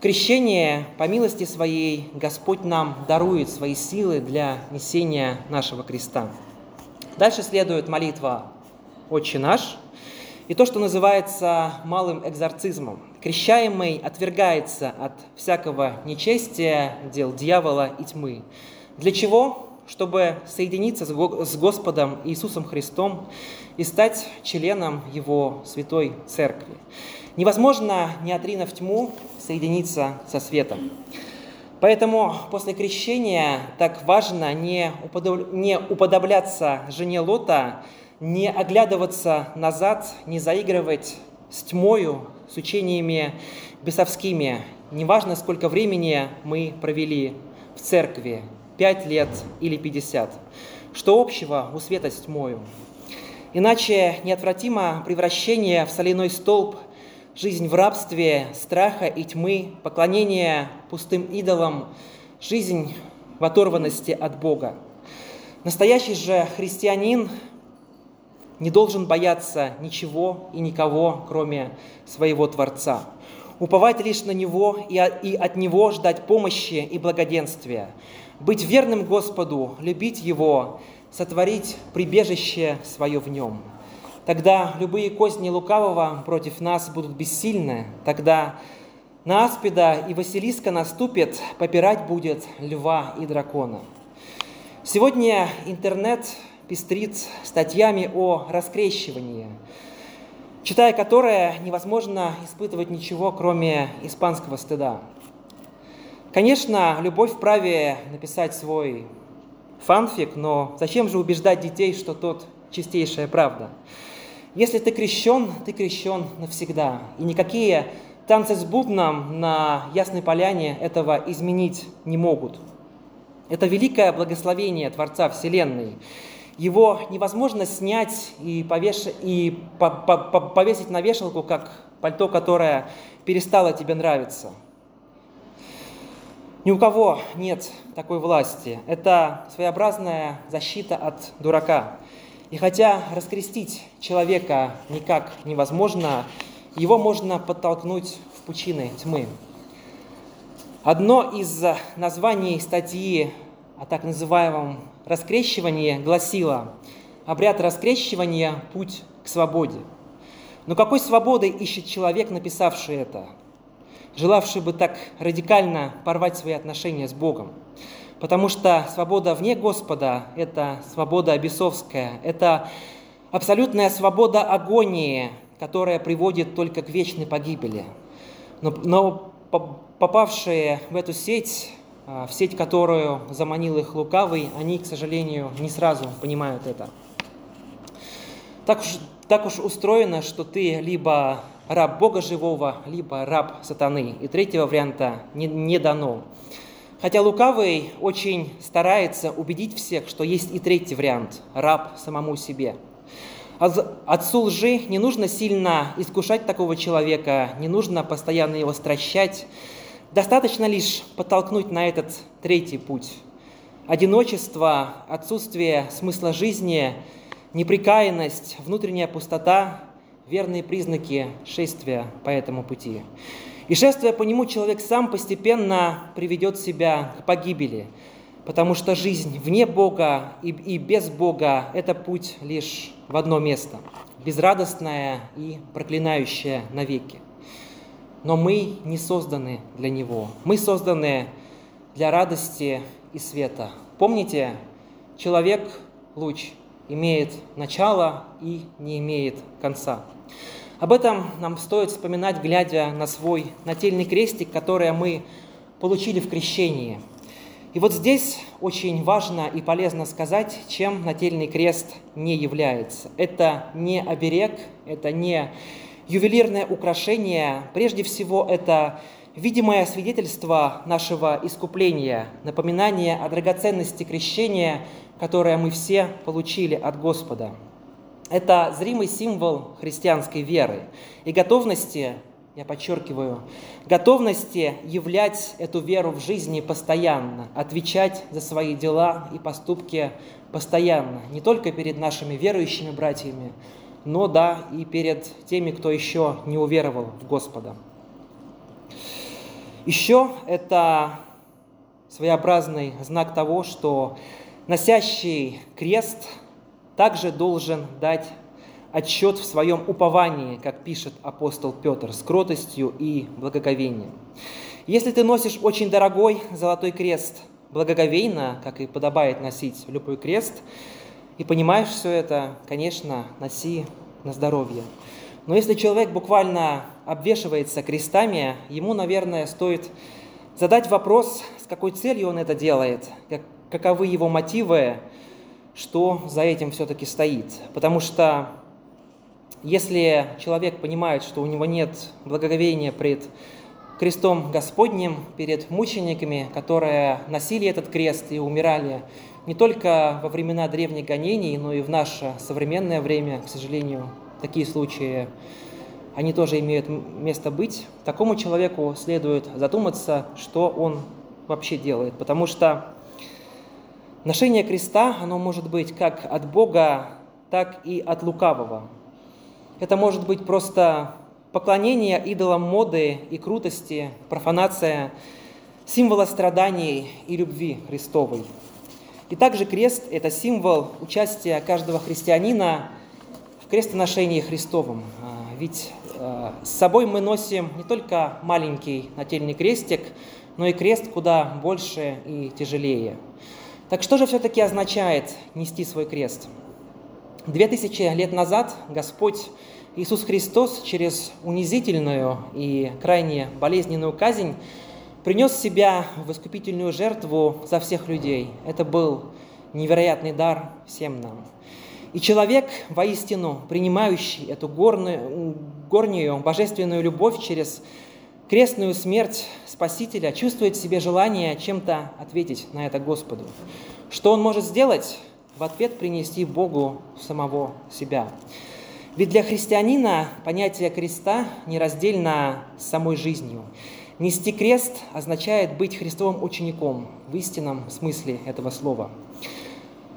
В 0.00 0.02
крещении, 0.02 0.86
по 0.96 1.06
милости 1.06 1.44
своей, 1.44 2.08
Господь 2.14 2.64
нам 2.64 3.04
дарует 3.06 3.50
свои 3.50 3.74
силы 3.74 4.20
для 4.20 4.56
несения 4.70 5.42
нашего 5.50 5.82
креста. 5.82 6.30
Дальше 7.18 7.42
следует 7.42 7.86
молитва 7.86 8.50
«Отче 9.10 9.38
наш», 9.38 9.76
и 10.48 10.54
то, 10.54 10.64
что 10.64 10.78
называется 10.78 11.74
малым 11.84 12.26
экзорцизмом. 12.26 13.02
крещаемый 13.20 13.98
отвергается 13.98 14.94
от 14.98 15.12
всякого 15.36 16.00
нечестия, 16.06 16.96
дел 17.12 17.30
дьявола 17.34 17.90
и 17.98 18.04
тьмы. 18.04 18.40
Для 18.96 19.12
чего? 19.12 19.68
Чтобы 19.86 20.36
соединиться 20.46 21.04
с 21.04 21.56
Господом 21.58 22.20
Иисусом 22.24 22.64
Христом 22.64 23.28
и 23.76 23.84
стать 23.84 24.26
членом 24.44 25.02
Его 25.12 25.62
Святой 25.66 26.14
Церкви. 26.26 26.74
Невозможно, 27.36 28.10
не 28.22 28.32
отринув 28.32 28.72
тьму, 28.72 29.12
соединиться 29.38 30.14
со 30.26 30.40
светом. 30.40 30.90
Поэтому 31.80 32.34
после 32.50 32.74
крещения 32.74 33.60
так 33.78 34.04
важно 34.04 34.52
не, 34.52 34.92
уподобляться 35.88 36.82
жене 36.90 37.20
Лота, 37.20 37.82
не 38.18 38.50
оглядываться 38.50 39.48
назад, 39.54 40.06
не 40.26 40.40
заигрывать 40.40 41.16
с 41.48 41.62
тьмою, 41.62 42.26
с 42.52 42.56
учениями 42.56 43.32
бесовскими. 43.82 44.62
Неважно, 44.90 45.36
сколько 45.36 45.68
времени 45.68 46.28
мы 46.42 46.74
провели 46.80 47.34
в 47.76 47.80
церкви, 47.80 48.42
пять 48.76 49.06
лет 49.06 49.28
или 49.60 49.76
пятьдесят. 49.76 50.32
Что 50.92 51.20
общего 51.20 51.70
у 51.72 51.78
света 51.78 52.10
с 52.10 52.16
тьмою? 52.16 52.60
Иначе 53.54 54.16
неотвратимо 54.24 55.02
превращение 55.06 55.86
в 55.86 55.90
соляной 55.90 56.28
столб– 56.28 56.76
жизнь 57.40 57.68
в 57.68 57.74
рабстве, 57.74 58.48
страха 58.52 59.06
и 59.06 59.24
тьмы, 59.24 59.70
поклонение 59.82 60.68
пустым 60.90 61.22
идолам, 61.22 61.88
жизнь 62.38 62.94
в 63.38 63.44
оторванности 63.44 64.10
от 64.10 64.38
Бога. 64.38 64.74
Настоящий 65.64 66.14
же 66.14 66.46
христианин 66.56 67.30
не 68.58 68.70
должен 68.70 69.06
бояться 69.06 69.72
ничего 69.80 70.50
и 70.52 70.60
никого, 70.60 71.24
кроме 71.28 71.70
своего 72.04 72.46
Творца. 72.46 73.04
Уповать 73.58 74.04
лишь 74.04 74.22
на 74.24 74.32
Него 74.32 74.76
и 74.90 74.98
от 74.98 75.56
Него 75.56 75.92
ждать 75.92 76.26
помощи 76.26 76.86
и 76.90 76.98
благоденствия. 76.98 77.90
Быть 78.38 78.64
верным 78.64 79.04
Господу, 79.06 79.76
любить 79.80 80.20
Его, 80.20 80.80
сотворить 81.10 81.78
прибежище 81.94 82.76
свое 82.84 83.18
в 83.18 83.28
Нем– 83.28 83.62
Тогда 84.26 84.74
любые 84.78 85.10
козни 85.10 85.48
лукавого 85.48 86.22
против 86.26 86.60
нас 86.60 86.90
будут 86.90 87.12
бессильны. 87.12 87.86
Тогда 88.04 88.56
на 89.24 89.44
Аспида 89.44 90.04
и 90.08 90.14
Василиска 90.14 90.70
наступит, 90.70 91.40
попирать 91.58 92.06
будет 92.06 92.44
льва 92.58 93.14
и 93.18 93.26
дракона. 93.26 93.80
Сегодня 94.82 95.48
интернет 95.66 96.26
пестрит 96.68 97.16
статьями 97.42 98.10
о 98.14 98.46
раскрещивании, 98.50 99.46
читая 100.62 100.92
которое 100.92 101.58
невозможно 101.60 102.32
испытывать 102.44 102.90
ничего, 102.90 103.32
кроме 103.32 103.88
испанского 104.02 104.56
стыда. 104.56 105.00
Конечно, 106.32 106.98
любовь 107.00 107.32
вправе 107.32 107.96
написать 108.12 108.54
свой 108.54 109.06
фанфик, 109.84 110.36
но 110.36 110.76
зачем 110.78 111.08
же 111.08 111.18
убеждать 111.18 111.60
детей, 111.60 111.92
что 111.92 112.14
тот 112.14 112.46
чистейшая 112.70 113.26
правда? 113.26 113.70
Если 114.54 114.78
ты 114.78 114.90
крещен, 114.90 115.52
ты 115.64 115.72
крещен 115.72 116.24
навсегда. 116.40 117.02
И 117.18 117.22
никакие 117.22 117.86
танцы 118.26 118.56
с 118.56 118.64
бубном 118.64 119.40
на 119.40 119.86
Ясной 119.94 120.22
Поляне 120.22 120.76
этого 120.80 121.22
изменить 121.26 121.86
не 122.04 122.16
могут. 122.16 122.58
Это 123.48 123.66
великое 123.66 124.12
благословение 124.12 124.90
Творца 124.90 125.28
Вселенной. 125.28 125.98
Его 126.58 127.00
невозможно 127.10 127.64
снять 127.64 128.32
и, 128.40 128.64
повеш... 128.68 129.06
и 129.22 129.58
по 129.78 129.86
-по 129.86 130.52
повесить 130.52 130.90
на 130.90 131.00
вешалку, 131.00 131.42
как 131.42 131.70
пальто, 132.00 132.28
которое 132.28 132.88
перестало 133.24 133.72
тебе 133.72 133.94
нравиться. 133.94 134.52
Ни 136.64 136.72
у 136.72 136.78
кого 136.78 137.20
нет 137.36 137.70
такой 137.94 138.18
власти. 138.18 138.80
Это 138.86 139.46
своеобразная 139.54 140.40
защита 140.50 140.96
от 140.96 141.32
дурака. 141.38 141.98
И 142.50 142.56
хотя 142.56 143.04
раскрестить 143.14 143.84
человека 144.00 144.74
никак 144.88 145.32
невозможно, 145.44 146.24
его 146.74 146.98
можно 146.98 147.38
подтолкнуть 147.38 148.18
в 148.36 148.40
пучины 148.42 148.90
тьмы. 149.00 149.28
Одно 150.82 151.30
из 151.30 151.64
названий 151.96 152.58
статьи 152.60 153.32
о 153.78 153.86
так 153.86 154.02
называемом 154.02 154.80
раскрещивании 155.04 155.98
гласило 155.98 156.74
«Обряд 157.24 157.60
раскрещивания– 157.60 158.64
путь 158.72 159.04
к 159.22 159.28
свободе». 159.28 159.78
Но 160.66 160.74
какой 160.74 160.98
свободы 160.98 161.48
ищет 161.48 161.86
человек, 161.86 162.30
написавший 162.30 162.96
это, 162.96 163.26
желавший 164.16 164.60
бы 164.60 164.72
так 164.72 164.96
радикально 165.20 165.94
порвать 166.04 166.36
свои 166.36 166.54
отношения 166.54 167.06
с 167.06 167.12
Богом? 167.12 167.52
Потому 168.20 168.50
что 168.50 168.86
свобода 168.92 169.34
вне 169.34 169.54
Господа– 169.54 170.26
это 170.36 170.82
свобода 170.92 171.36
бесовская, 171.38 172.20
это 172.22 172.68
абсолютная 173.30 173.88
свобода 173.88 174.42
агонии, 174.42 175.30
которая 175.58 175.98
приводит 175.98 176.54
только 176.54 176.82
к 176.82 176.90
вечной 176.90 177.26
погибели. 177.26 177.84
Но, 178.60 178.70
но 178.84 179.32
попавшие 179.98 180.80
в 180.90 180.96
эту 180.96 181.14
сеть, 181.14 181.72
а, 182.06 182.26
в 182.26 182.32
сеть, 182.34 182.56
которую 182.56 183.22
заманил 183.30 183.78
их 183.78 183.94
лукавый, 183.94 184.50
они, 184.58 184.78
к 184.78 184.84
сожалению, 184.86 185.50
не 185.58 185.70
сразу 185.70 186.04
понимают 186.20 186.66
это. 186.66 186.90
Так 188.66 188.80
уж, 188.80 188.98
так 189.28 189.46
уж 189.46 189.58
устроено, 189.58 190.20
что 190.20 190.44
ты 190.44 190.80
либо 190.80 191.40
раб 191.68 191.98
Бога 191.98 192.20
живого, 192.20 192.82
либо 192.84 193.24
раб 193.24 193.60
сатаны. 193.62 194.16
И 194.20 194.28
третьего 194.28 194.66
варианта 194.66 195.22
не, 195.32 195.46
не 195.46 195.78
дано. 195.78 196.22
Хотя 197.00 197.22
лукавый 197.22 197.92
очень 198.00 198.52
старается 198.60 199.30
убедить 199.30 199.74
всех, 199.74 200.08
что 200.08 200.22
есть 200.22 200.54
и 200.54 200.58
третий 200.58 200.94
вариант– 200.94 201.40
раб 201.54 201.96
самому 201.96 202.36
себе. 202.36 202.76
Отцу 203.58 204.42
лжи 204.42 204.78
не 204.88 204.98
нужно 204.98 205.26
сильно 205.26 205.94
искушать 205.96 206.44
такого 206.44 206.76
человека, 206.76 207.50
не 207.58 207.68
нужно 207.68 208.04
постоянно 208.04 208.56
его 208.56 208.72
стращать. 208.74 209.46
Достаточно 210.12 210.66
лишь 210.66 211.02
подтолкнуть 211.16 211.70
на 211.70 211.88
этот 211.88 212.12
третий 212.42 212.78
путь. 212.78 213.12
Одиночество, 213.86 214.94
отсутствие 215.08 215.86
смысла 215.90 216.32
жизни, 216.32 216.94
неприкаянность, 217.54 218.56
внутренняя 218.64 219.08
пустота– 219.08 219.84
верные 220.28 220.62
признаки 220.62 221.28
шествия 221.44 222.06
по 222.24 222.30
этому 222.30 222.62
пути. 222.62 223.02
И 223.70 223.76
шествуя 223.76 224.12
по 224.12 224.24
нему, 224.24 224.46
человек 224.46 224.80
сам 224.80 225.08
постепенно 225.08 226.10
приведет 226.16 226.58
себя 226.58 227.14
к 227.16 227.24
погибели, 227.24 227.86
потому 228.44 228.74
что 228.74 228.96
жизнь 228.96 229.38
вне 229.38 229.64
Бога 229.64 230.32
и, 230.42 230.48
и 230.48 230.76
без 230.76 231.08
Бога– 231.08 231.66
это 231.72 231.94
путь 231.94 232.36
лишь 232.42 232.92
в 233.06 233.16
одно 233.16 233.38
место, 233.38 233.78
безрадостное 234.24 235.20
и 235.36 235.58
проклинающее 235.72 236.64
навеки. 236.72 237.20
Но 238.24 238.36
мы 238.36 238.74
не 238.84 238.98
созданы 238.98 239.60
для 239.78 239.88
Него. 239.88 240.26
Мы 240.42 240.58
созданы 240.58 241.28
для 241.94 242.10
радости 242.10 242.82
и 243.12 243.20
света. 243.20 243.70
Помните, 243.98 244.56
человек– 245.16 245.70
луч, 246.16 246.50
имеет 246.88 247.30
начало 247.54 248.24
и 248.42 248.62
не 248.80 248.98
имеет 248.98 249.36
конца. 249.62 250.04
Об 250.80 250.94
этом 250.94 251.32
нам 251.40 251.58
стоит 251.58 251.90
вспоминать, 251.90 252.40
глядя 252.40 252.86
на 252.86 253.06
свой 253.06 253.52
нательный 253.66 254.06
крестик, 254.06 254.50
который 254.50 254.90
мы 254.92 255.20
получили 255.78 256.20
в 256.20 256.30
крещении. 256.30 256.98
И 257.74 257.78
вот 257.78 257.92
здесь 257.92 258.38
очень 258.62 259.04
важно 259.04 259.46
и 259.52 259.60
полезно 259.60 260.06
сказать, 260.06 260.58
чем 260.68 261.04
нательный 261.04 261.48
крест 261.48 261.94
не 262.14 262.34
является. 262.34 263.10
Это 263.18 263.66
не 263.74 264.00
оберег, 264.00 264.52
это 264.86 265.12
не 265.12 265.50
ювелирное 266.08 266.64
украшение. 266.64 267.64
Прежде 267.74 268.02
всего, 268.02 268.46
это 268.48 269.02
видимое 269.36 269.84
свидетельство 269.84 270.80
нашего 270.86 271.38
искупления, 271.42 272.28
напоминание 272.42 273.16
о 273.16 273.28
драгоценности 273.28 274.04
крещения, 274.04 274.80
которое 275.18 275.58
мы 275.58 275.70
все 275.70 276.08
получили 276.24 276.74
от 276.74 276.98
Господа. 276.98 277.50
Это 278.30 278.72
зримый 278.78 279.08
символ 279.08 279.72
христианской 279.80 280.42
веры 280.42 280.84
и 281.24 281.32
готовности, 281.32 282.14
я 282.54 282.64
подчеркиваю, 282.64 283.42
готовности 283.86 284.74
являть 284.84 285.56
эту 285.58 285.80
веру 285.80 286.12
в 286.12 286.20
жизни 286.20 286.60
постоянно, 286.60 287.48
отвечать 287.56 288.22
за 288.30 288.40
свои 288.40 288.76
дела 288.76 289.28
и 289.34 289.40
поступки 289.40 290.12
постоянно, 290.52 291.22
не 291.32 291.40
только 291.40 291.72
перед 291.72 291.98
нашими 291.98 292.34
верующими 292.34 292.92
братьями, 292.92 293.52
но 294.04 294.28
да 294.28 294.58
и 294.72 294.84
перед 294.84 295.24
теми, 295.46 295.72
кто 295.72 295.90
еще 295.90 296.36
не 296.46 296.56
уверовал 296.56 297.06
в 297.20 297.26
Господа. 297.26 297.74
Еще 299.86 300.30
это 300.46 301.18
своеобразный 302.08 302.94
знак 303.02 303.34
того, 303.34 303.64
что 303.64 304.18
носящий 304.68 305.60
крест 305.74 306.28
также 307.00 307.32
должен 307.32 307.86
дать 307.98 308.26
отчет 308.92 309.38
в 309.38 309.44
своем 309.46 309.84
уповании, 309.86 310.60
как 310.62 310.80
пишет 310.80 311.14
апостол 311.22 311.72
Петр, 311.72 312.12
с 312.12 312.22
кротостью 312.22 312.92
и 312.98 313.26
благоговением. 313.38 314.10
Если 314.86 315.10
ты 315.10 315.24
носишь 315.24 315.58
очень 315.62 315.88
дорогой 315.88 316.42
золотой 316.52 316.90
крест 316.90 317.40
благоговейно, 317.70 318.60
как 318.62 318.82
и 318.82 318.86
подобает 318.86 319.40
носить 319.40 319.82
любой 319.88 320.18
крест, 320.18 320.60
и 321.38 321.44
понимаешь 321.44 321.88
все 321.88 322.10
это, 322.10 322.58
конечно, 322.68 323.24
носи 323.40 323.86
на 324.22 324.34
здоровье. 324.34 324.82
Но 325.46 325.56
если 325.56 325.72
человек 325.72 326.10
буквально 326.10 326.84
обвешивается 327.06 327.82
крестами, 327.82 328.56
ему, 328.68 328.92
наверное, 328.92 329.46
стоит 329.46 329.88
задать 330.54 330.90
вопрос, 330.90 331.42
с 331.64 331.66
какой 331.66 331.92
целью 331.92 332.28
он 332.28 332.36
это 332.36 332.54
делает, 332.54 333.08
как, 333.30 333.40
каковы 333.70 334.06
его 334.06 334.28
мотивы, 334.28 334.98
что 335.74 336.22
за 336.28 336.42
этим 336.42 336.70
все-таки 336.70 337.06
стоит. 337.06 337.46
Потому 337.74 338.00
что 338.00 338.48
если 339.62 340.26
человек 340.38 340.78
понимает, 340.78 341.22
что 341.22 341.42
у 341.42 341.46
него 341.46 341.66
нет 341.66 341.90
благоговения 342.24 342.92
пред 342.92 343.24
крестом 343.98 344.50
Господним, 344.50 345.16
перед 345.36 345.70
мучениками, 345.70 346.48
которые 346.54 347.20
носили 347.28 347.68
этот 347.68 347.88
крест 347.88 348.32
и 348.32 348.38
умирали 348.38 349.02
не 349.46 349.54
только 349.54 350.20
во 350.22 350.30
времена 350.30 350.68
древних 350.68 351.04
гонений, 351.04 351.58
но 351.58 351.72
и 351.72 351.82
в 351.82 351.90
наше 351.90 352.32
современное 352.38 353.02
время, 353.02 353.42
к 353.42 353.48
сожалению, 353.48 354.08
такие 354.40 354.64
случаи, 354.64 355.28
они 356.14 356.32
тоже 356.32 356.58
имеют 356.60 356.88
место 356.88 357.50
быть. 357.50 357.86
Такому 358.04 358.36
человеку 358.36 358.94
следует 358.96 359.46
задуматься, 359.54 360.26
что 360.36 360.68
он 360.68 361.00
вообще 361.46 361.76
делает, 361.76 362.14
потому 362.14 362.46
что 362.46 362.94
ношение 364.24 364.62
креста, 364.62 365.16
оно 365.20 365.38
может 365.38 365.68
быть 365.68 365.94
как 365.94 366.26
от 366.30 366.50
Бога, 366.50 367.08
так 367.50 367.80
и 367.84 368.00
от 368.00 368.22
лукавого. 368.22 368.88
Это 369.80 369.96
может 369.96 370.26
быть 370.26 370.44
просто 370.44 371.14
поклонение 371.52 372.22
идолам 372.24 372.62
моды 372.62 373.18
и 373.30 373.38
крутости, 373.38 374.10
профанация 374.28 375.12
символа 375.86 376.26
страданий 376.26 377.10
и 377.26 377.36
любви 377.36 377.80
Христовой. 377.88 378.44
И 379.30 379.36
также 379.36 379.64
крест– 379.64 380.04
это 380.10 380.30
символ 380.30 380.88
участия 381.00 381.60
каждого 381.60 381.98
христианина 381.98 382.90
в 383.64 383.68
крестоношении 383.68 384.40
Христовом. 384.40 385.04
А, 385.22 385.54
ведь 385.58 385.92
а, 386.16 386.54
с 386.62 386.70
собой 386.70 387.06
мы 387.06 387.20
носим 387.20 387.70
не 387.76 387.84
только 387.84 388.38
маленький 388.42 389.08
нательный 389.16 389.54
крестик, 389.54 390.02
но 390.56 390.66
и 390.66 390.72
крест 390.72 391.08
куда 391.10 391.44
больше 391.62 392.18
и 392.26 392.52
тяжелее. 392.56 393.16
Так 393.90 394.04
что 394.04 394.18
же 394.18 394.26
все-таки 394.26 394.60
означает 394.60 395.34
нести 395.56 395.84
свой 395.84 396.06
крест? 396.06 396.46
Две 397.48 397.66
тысячи 397.66 398.02
лет 398.02 398.32
назад 398.32 398.72
Господь 398.88 399.48
Иисус 399.96 400.22
Христос 400.22 400.82
через 400.82 401.32
унизительную 401.42 402.38
и 402.54 402.92
крайне 403.02 403.48
болезненную 403.58 404.12
казнь 404.12 404.54
принес 405.24 405.56
себя 405.56 406.06
в 406.24 406.30
искупительную 406.30 406.92
жертву 406.92 407.62
за 407.68 407.80
всех 407.80 408.06
людей. 408.06 408.50
Это 408.64 408.84
был 408.84 409.24
невероятный 409.72 410.32
дар 410.32 410.70
всем 410.86 411.20
нам. 411.20 411.44
И 412.12 412.20
человек, 412.20 412.70
воистину 412.90 413.62
принимающий 413.68 414.44
эту 414.44 414.68
горную, 414.68 415.56
горнюю 415.90 416.36
божественную 416.38 417.02
любовь 417.02 417.40
через 417.42 417.82
крестную 418.50 418.94
смерть 418.94 419.46
Спасителя, 419.64 420.32
чувствует 420.32 420.76
в 420.76 420.82
себе 420.82 420.98
желание 420.98 421.56
чем-то 421.56 422.10
ответить 422.18 422.66
на 422.74 422.84
это 422.84 422.98
Господу. 422.98 423.44
Что 424.10 424.32
он 424.32 424.42
может 424.42 424.64
сделать? 424.64 425.18
В 425.56 425.62
ответ 425.62 426.00
принести 426.00 426.44
Богу 426.44 427.00
самого 427.20 427.72
себя. 427.92 428.28
Ведь 429.16 429.28
для 429.28 429.44
христианина 429.44 430.28
понятие 430.44 430.90
креста 430.90 431.46
нераздельно 431.66 432.64
с 432.76 432.86
самой 432.86 433.16
жизнью. 433.16 433.62
Нести 434.18 434.50
крест 434.50 434.96
означает 435.12 435.78
быть 435.78 435.96
Христовым 435.96 436.42
учеником 436.42 437.06
в 437.28 437.36
истинном 437.36 437.88
смысле 437.88 438.40
этого 438.46 438.70
слова. 438.70 439.12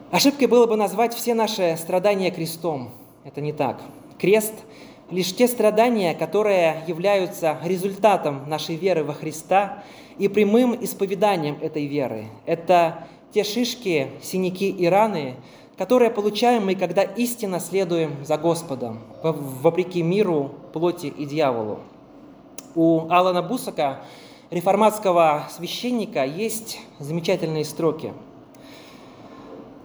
Ошибкой 0.09 0.47
было 0.47 0.65
бы 0.65 0.75
назвать 0.75 1.13
все 1.13 1.35
наши 1.35 1.77
страдания 1.79 2.31
крестом. 2.31 2.89
Это 3.25 3.41
не 3.41 3.53
так. 3.53 3.79
Крест– 4.17 4.53
лишь 5.09 5.35
те 5.35 5.47
страдания, 5.47 6.13
которые 6.13 6.83
являются 6.87 7.57
результатом 7.63 8.49
нашей 8.49 8.75
веры 8.75 9.03
во 9.03 9.13
Христа 9.13 9.83
и 10.17 10.27
прямым 10.27 10.75
исповеданием 10.83 11.57
этой 11.61 11.85
веры. 11.85 12.25
Это 12.45 13.07
те 13.33 13.43
шишки, 13.43 14.11
синяки 14.21 14.69
и 14.69 14.85
раны, 14.85 15.35
которые 15.77 16.11
получаем 16.11 16.65
мы, 16.65 16.75
когда 16.75 17.03
истинно 17.03 17.59
следуем 17.59 18.23
за 18.23 18.37
Господом, 18.37 18.99
вопреки 19.23 20.03
миру, 20.03 20.51
плоти 20.71 21.07
и 21.07 21.25
дьяволу. 21.25 21.79
У 22.75 23.09
Алана 23.09 23.41
Бусака, 23.41 24.01
реформатского 24.51 25.47
священника, 25.51 26.25
есть 26.25 26.79
замечательные 26.99 27.65
строки. 27.65 28.13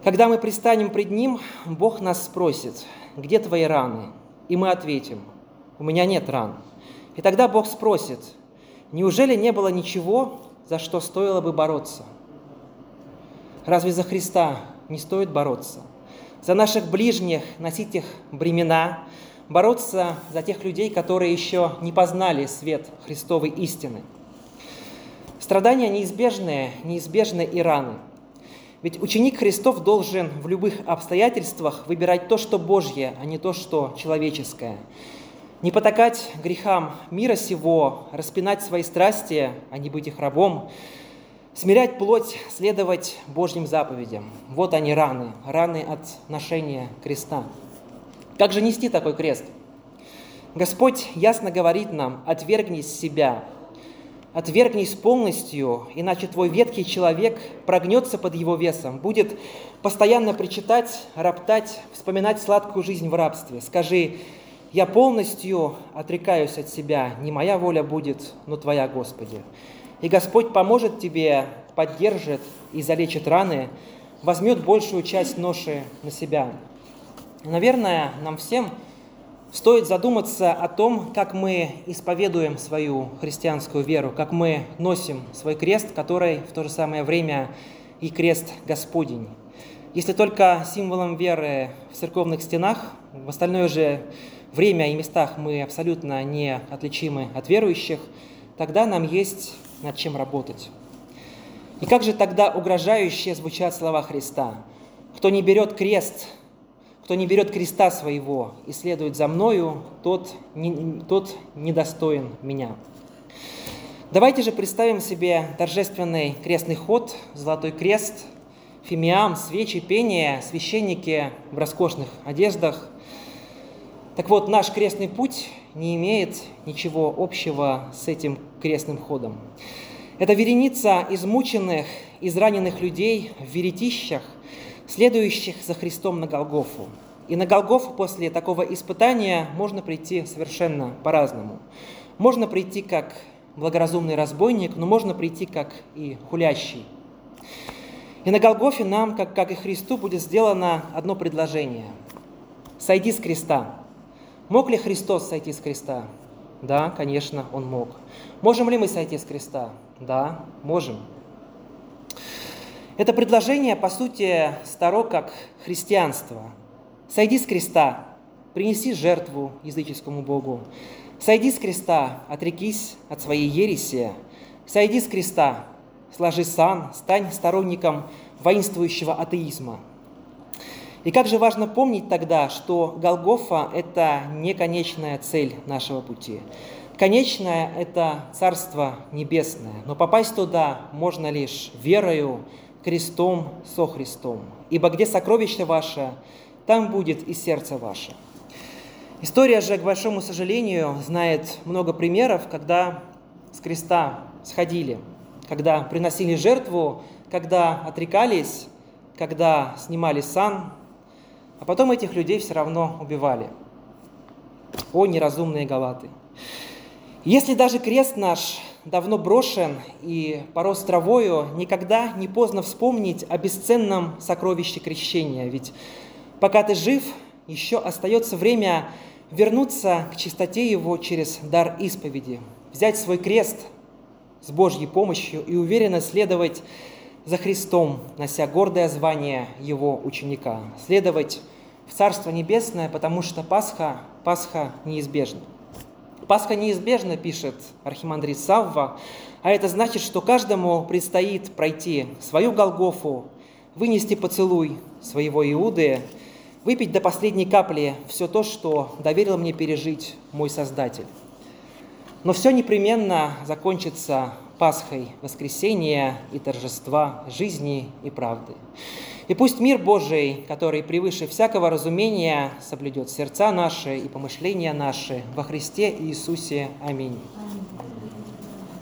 Когда 0.05 0.29
мы 0.29 0.39
пристанем 0.39 0.91
пред 0.91 1.11
Ним, 1.11 1.41
Бог 1.67 2.01
нас 2.01 2.25
спросит, 2.25 2.85
где 3.17 3.39
твои 3.39 3.65
раны? 3.65 4.13
И 4.49 4.57
мы 4.57 4.71
ответим, 4.71 5.21
у 5.79 5.85
меня 5.85 6.07
нет 6.07 6.29
ран. 6.29 6.57
И 7.17 7.23
тогда 7.23 7.49
Бог 7.49 7.67
спросит, 7.67 8.21
неужели 8.93 9.35
не 9.35 9.53
было 9.53 9.69
ничего, 9.69 10.41
за 10.69 10.79
что 10.79 11.01
стоило 11.01 11.41
бы 11.41 11.53
бороться? 11.53 12.05
Разве 13.67 13.93
за 13.93 14.03
Христа 14.03 14.57
не 14.89 14.99
стоит 14.99 15.31
бороться. 15.31 15.81
За 16.43 16.55
наших 16.55 16.91
ближних 16.91 17.43
носить 17.59 17.95
их 17.95 18.05
бремена, 18.33 19.01
бороться 19.49 20.17
за 20.33 20.43
тех 20.43 20.65
людей, 20.65 20.91
которые 20.91 21.33
еще 21.33 21.73
не 21.81 21.93
познали 21.93 22.47
свет 22.47 22.89
Христовой 23.05 23.51
истины. 23.51 24.03
Страдания 25.41 25.89
неизбежные, 25.89 26.73
неизбежны 26.85 27.45
и 27.45 27.61
раны. 27.61 27.95
Ведь 28.83 29.03
ученик 29.03 29.39
Христов 29.39 29.83
должен 29.83 30.29
в 30.41 30.47
любых 30.47 30.75
обстоятельствах 30.87 31.87
выбирать 31.89 32.29
то, 32.29 32.39
что 32.39 32.59
Божье, 32.59 33.15
а 33.21 33.25
не 33.25 33.39
то, 33.39 33.53
что 33.53 33.95
человеческое. 33.99 34.77
Не 35.63 35.73
потакать 35.73 36.31
грехам 36.43 36.95
мира 37.11 37.35
сего, 37.35 38.09
распинать 38.13 38.63
свои 38.63 38.85
страсти, 38.85 39.51
а 39.71 39.79
не 39.79 39.91
быть 39.91 40.07
их 40.07 40.19
рабом, 40.19 40.71
Смирять 41.59 41.99
плоть, 41.99 42.39
следовать 42.57 43.19
Божьим 43.27 43.67
заповедям. 43.67 44.31
Вот 44.49 44.75
они 44.75 44.95
раны, 44.95 45.33
раны 45.45 45.83
от 45.83 45.99
ношения 46.29 46.89
креста. 47.03 47.43
Как 48.39 48.53
же 48.53 48.61
нести 48.61 48.89
такой 48.89 49.17
крест? 49.17 49.45
Господь 50.55 51.09
ясно 51.17 51.51
говорит 51.51 51.93
нам, 51.93 52.23
отвергнись 52.27 52.87
себя, 52.87 53.43
отвергнись 54.33 54.95
полностью, 54.95 55.89
иначе 55.95 56.27
твой 56.27 56.49
ветхий 56.49 56.85
человек 56.85 57.39
прогнется 57.67 58.19
под 58.19 58.35
его 58.35 58.57
весом, 58.57 58.99
будет 58.99 59.39
постоянно 59.83 60.35
причитать, 60.35 61.07
роптать, 61.15 61.81
вспоминать 61.93 62.41
сладкую 62.41 62.83
жизнь 62.83 63.09
в 63.09 63.15
рабстве. 63.15 63.61
Скажи, 63.61 64.17
я 64.73 64.85
полностью 64.87 65.77
отрекаюсь 65.95 66.59
от 66.59 66.69
себя, 66.69 67.15
не 67.23 67.33
моя 67.33 67.57
воля 67.59 67.83
будет, 67.83 68.35
но 68.47 68.57
твоя, 68.57 68.87
Господи. 68.87 69.43
И 70.01 70.09
Господь 70.09 70.53
поможет 70.53 71.01
тебе, 71.01 71.47
поддержит 71.75 72.41
и 72.73 72.83
залечит 72.83 73.27
раны, 73.27 73.69
возьмет 74.23 74.63
большую 74.63 75.03
часть 75.03 75.39
ноши 75.39 75.85
на 76.03 76.11
себя. 76.11 76.53
Наверное, 77.45 78.13
нам 78.23 78.37
всем 78.37 78.71
стоит 79.53 79.87
задуматься 79.87 80.53
о 80.53 80.69
том, 80.69 81.13
как 81.15 81.35
мы 81.35 81.71
исповедуем 81.87 82.59
свою 82.59 83.11
христианскую 83.21 83.85
веру, 83.85 84.13
как 84.15 84.33
мы 84.33 84.67
носим 84.79 85.23
свой 85.33 85.55
крест, 85.55 85.93
который 85.95 86.39
в 86.39 86.53
то 86.53 86.63
же 86.63 86.69
самое 86.69 87.03
время 87.03 87.49
и 88.01 88.11
крест 88.11 88.53
Господень. 88.67 89.29
Если 89.95 90.13
только 90.13 90.67
символом 90.73 91.17
веры 91.17 91.71
в 91.91 91.97
церковных 91.97 92.43
стенах, 92.43 92.93
в 93.13 93.29
остальное 93.29 93.69
же 93.69 94.03
время 94.53 94.93
и 94.93 94.95
местах 94.95 95.39
мы 95.39 95.63
абсолютно 95.63 96.23
не 96.25 96.61
отличимы 96.71 97.29
от 97.35 97.49
верующих, 97.49 97.99
тогда 98.57 98.87
нам 98.87 99.05
есть 99.05 99.55
над 99.83 99.97
чем 99.97 100.17
работать. 100.17 100.71
И 101.81 101.87
как 101.87 102.03
же 102.03 102.13
тогда 102.13 102.51
угрожающие 102.51 103.35
звучат 103.35 103.75
слова 103.75 104.03
Христа? 104.03 104.55
Кто 105.17 105.31
не 105.31 105.43
берет 105.43 105.75
крест, 105.75 106.29
кто 107.09 107.15
не 107.15 107.27
берет 107.27 107.51
креста 107.51 107.91
своего 107.91 108.53
и 108.67 108.73
следует 108.73 109.17
за 109.17 109.29
мною, 109.29 109.83
тот, 110.03 110.35
не, 110.55 111.01
тот 111.09 111.35
недостоин 111.55 112.37
меня. 112.43 112.77
Давайте 114.11 114.43
же 114.43 114.53
представим 114.53 115.01
себе 115.01 115.47
торжественный 115.57 116.37
крестный 116.45 116.75
ход, 116.75 117.17
золотой 117.33 117.71
крест, 117.71 118.27
фимиам, 118.85 119.37
свечи, 119.37 119.81
пение, 119.81 120.43
священники 120.43 121.33
в 121.51 121.57
роскошных 121.57 122.09
одеждах. 122.27 122.91
Так 124.15 124.29
вот, 124.29 124.49
наш 124.49 124.71
крестный 124.71 125.09
путь 125.09 125.49
не 125.75 125.97
имеет 125.97 126.37
ничего 126.67 127.15
общего 127.17 127.91
с 127.99 128.07
этим 128.07 128.39
крестным 128.61 128.99
ходом. 128.99 129.39
Это 130.19 130.35
вереница 130.35 131.07
измученных, 131.09 131.87
израненных 132.21 132.83
людей 132.83 133.33
в 133.41 133.47
веретищах, 133.47 134.21
следующих 134.89 135.57
за 135.65 135.75
Христом 135.75 136.19
на 136.19 136.27
Голгофу. 136.27 136.89
И 137.29 137.37
на 137.37 137.47
Голгофу 137.47 137.93
после 137.93 138.31
такого 138.31 138.63
испытания 138.63 139.47
можно 139.57 139.83
прийти 139.83 140.25
совершенно 140.25 140.95
по-разному. 141.05 141.59
Можно 142.17 142.49
прийти 142.49 142.83
как 142.83 143.15
благоразумный 143.55 144.15
разбойник, 144.15 144.77
но 144.77 144.87
можно 144.87 145.15
прийти 145.15 145.47
как 145.47 145.73
и 145.95 146.17
хулящий. 146.31 146.85
И 148.25 148.31
на 148.31 148.41
Голгофе 148.41 148.85
нам, 148.85 149.15
как, 149.15 149.35
как 149.35 149.53
и 149.53 149.55
Христу, 149.55 149.99
будет 149.99 150.23
сделано 150.23 150.83
одно 150.95 151.15
предложение. 151.15 151.87
«Сойди 152.79 153.13
с 153.13 153.17
креста». 153.17 153.77
Мог 154.49 154.71
ли 154.71 154.79
Христос 154.79 155.29
сойти 155.29 155.53
с 155.53 155.59
креста? 155.59 156.05
Да, 156.63 156.89
конечно, 156.91 157.45
Он 157.53 157.67
мог. 157.67 157.89
Можем 158.41 158.71
ли 158.71 158.79
мы 158.79 158.89
сойти 158.89 159.19
с 159.19 159.25
креста? 159.25 159.71
Да, 160.01 160.45
можем. 160.63 160.97
Это 162.99 163.15
предложение, 163.15 163.77
по 163.77 163.89
сути, 163.89 164.53
старо 164.65 165.03
как 165.05 165.33
христианство– 165.65 166.43
Сойди 167.09 167.39
с 167.39 167.47
креста, 167.47 168.05
принеси 168.53 168.93
жертву 168.93 169.53
языческому 169.63 170.21
Богу. 170.21 170.61
Сойди 171.19 171.51
с 171.51 171.59
креста, 171.59 172.23
отрекись 172.29 172.97
от 173.09 173.23
своей 173.23 173.49
ереси. 173.49 174.13
Сойди 174.67 175.01
с 175.01 175.09
креста, 175.09 175.65
сложи 176.15 176.45
сан, 176.45 176.93
стань 176.95 177.33
сторонником 177.33 178.09
воинствующего 178.41 179.15
атеизма. 179.15 179.81
И 181.05 181.11
как 181.11 181.27
же 181.29 181.39
важно 181.39 181.67
помнить 181.67 182.11
тогда, 182.11 182.51
что 182.51 182.99
Голгофа– 183.01 183.71
это 183.75 184.25
не 184.35 184.53
конечная 184.53 185.17
цель 185.17 185.55
нашего 185.65 186.03
пути. 186.03 186.41
Конечное– 186.99 187.73
это 187.79 188.27
Царство 188.35 188.97
Небесное, 189.13 189.83
но 189.87 189.97
попасть 189.97 190.35
туда 190.35 190.83
можно 190.93 191.31
лишь 191.31 191.71
верою, 191.83 192.45
крестом 192.85 193.49
со 193.65 193.87
Христом. 193.87 194.41
Ибо 194.71 194.91
где 194.91 195.07
сокровище 195.07 195.65
ваше, 195.65 196.13
там 196.67 196.91
будет 196.91 197.27
и 197.27 197.35
сердце 197.35 197.77
ваше. 197.77 198.15
История 199.21 199.61
же, 199.61 199.79
к 199.79 199.83
большому 199.83 200.21
сожалению, 200.21 200.97
знает 201.05 201.59
много 201.65 201.93
примеров, 201.93 202.49
когда 202.49 203.03
с 203.53 203.61
креста 203.61 204.21
сходили, 204.45 204.99
когда 205.49 205.81
приносили 205.81 206.37
жертву, 206.37 207.03
когда 207.31 207.81
отрекались, 207.87 208.69
когда 209.17 209.75
снимали 209.79 210.21
сан, 210.21 210.73
а 211.59 211.65
потом 211.65 211.91
этих 211.91 212.15
людей 212.15 212.39
все 212.39 212.55
равно 212.55 212.99
убивали. 213.01 213.49
О, 214.93 215.07
неразумные 215.07 215.67
галаты! 215.67 216.09
Если 217.25 217.55
даже 217.55 217.79
крест 217.79 218.17
наш 218.17 218.59
давно 218.91 219.19
брошен 219.19 219.77
и 220.03 220.43
порос 220.55 220.85
травою, 220.85 221.49
никогда 221.57 222.13
не 222.17 222.29
поздно 222.29 222.63
вспомнить 222.63 223.25
о 223.29 223.39
бесценном 223.39 224.17
сокровище 224.21 224.81
крещения, 224.81 225.49
ведь 225.49 225.73
Пока 226.41 226.63
ты 226.63 226.77
жив, 226.77 227.03
еще 227.49 227.79
остается 227.79 228.37
время 228.37 228.91
вернуться 229.33 230.07
к 230.13 230.17
чистоте 230.17 230.71
его 230.71 230.97
через 230.99 231.39
дар 231.43 231.77
исповеди, 231.81 232.41
взять 232.73 232.97
свой 232.97 233.19
крест 233.19 233.67
с 234.41 234.51
Божьей 234.53 234.87
помощью 234.87 235.45
и 235.45 235.57
уверенно 235.57 236.01
следовать 236.01 236.63
за 237.25 237.39
Христом, 237.39 238.01
нося 238.19 238.47
гордое 238.47 238.89
звание 238.89 239.49
Его 239.61 240.01
ученика, 240.05 240.61
следовать 240.87 241.41
в 241.89 241.95
Царство 241.95 242.31
Небесное, 242.31 242.89
потому 242.89 243.23
что 243.23 243.43
Пасха, 243.43 244.01
Пасха 244.23 244.73
неизбежна. 244.85 245.41
Пасха 246.29 246.55
неизбежна, 246.55 247.17
пишет 247.17 247.55
архимандрит 247.85 248.39
Савва, 248.39 249.01
а 249.43 249.51
это 249.51 249.67
значит, 249.67 250.03
что 250.03 250.21
каждому 250.21 250.85
предстоит 250.85 251.51
пройти 251.53 252.07
свою 252.21 252.53
Голгофу, 252.53 253.29
вынести 253.75 254.15
поцелуй 254.15 254.77
своего 255.01 255.51
Иуды, 255.51 256.03
выпить 256.65 256.93
до 256.93 257.01
последней 257.01 257.47
капли 257.47 257.95
все 258.09 258.29
то, 258.29 258.43
что 258.43 258.95
доверил 258.99 259.39
мне 259.39 259.55
пережить 259.55 260.17
мой 260.33 260.51
Создатель. 260.51 261.07
Но 262.25 262.35
все 262.35 262.51
непременно 262.51 263.33
закончится 263.47 264.35
Пасхой 264.59 265.09
воскресения 265.23 266.19
и 266.33 266.39
торжества 266.39 267.25
жизни 267.29 267.89
и 268.03 268.11
правды. 268.11 268.53
И 269.29 269.35
пусть 269.35 269.61
мир 269.61 269.79
Божий, 269.79 270.45
который 270.49 270.83
превыше 270.83 271.27
всякого 271.27 271.69
разумения, 271.69 272.51
соблюдет 272.63 273.11
сердца 273.11 273.53
наши 273.53 273.99
и 273.99 274.09
помышления 274.09 274.73
наши 274.73 275.23
во 275.37 275.45
Христе 275.45 275.95
Иисусе. 276.01 276.69
Аминь. 276.83 277.19